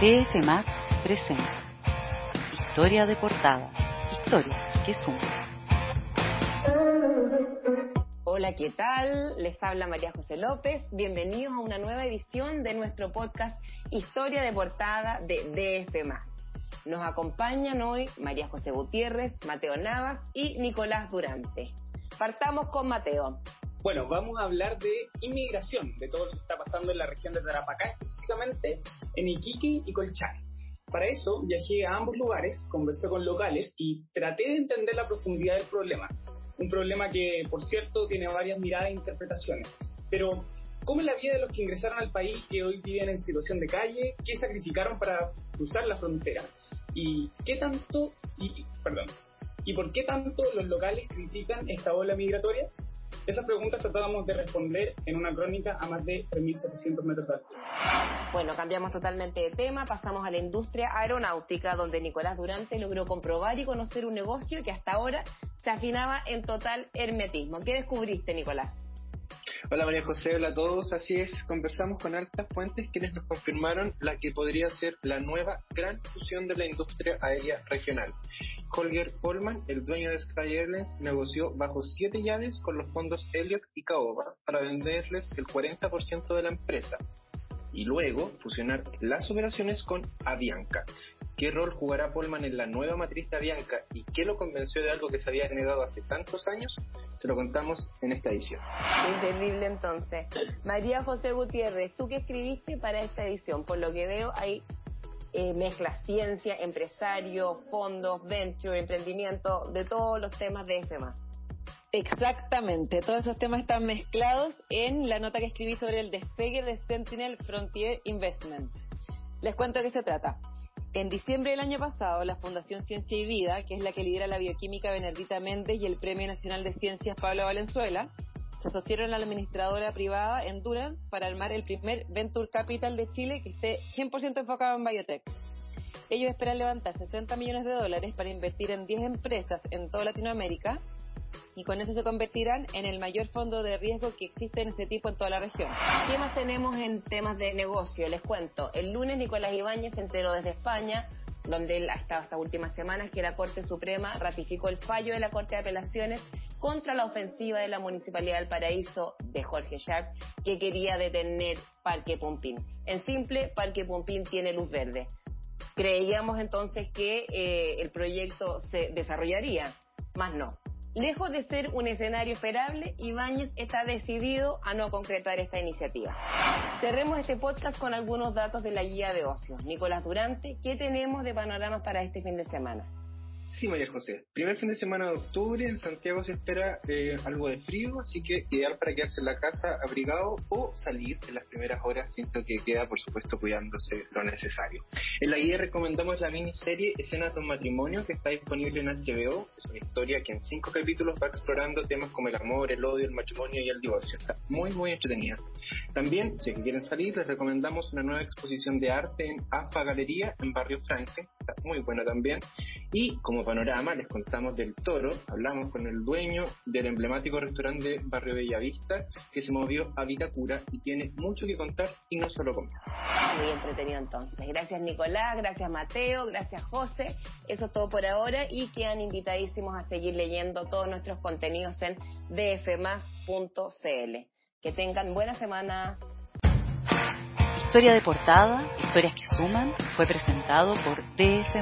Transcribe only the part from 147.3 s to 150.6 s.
de negocio? Les cuento. El lunes Nicolás Ibáñez se enteró desde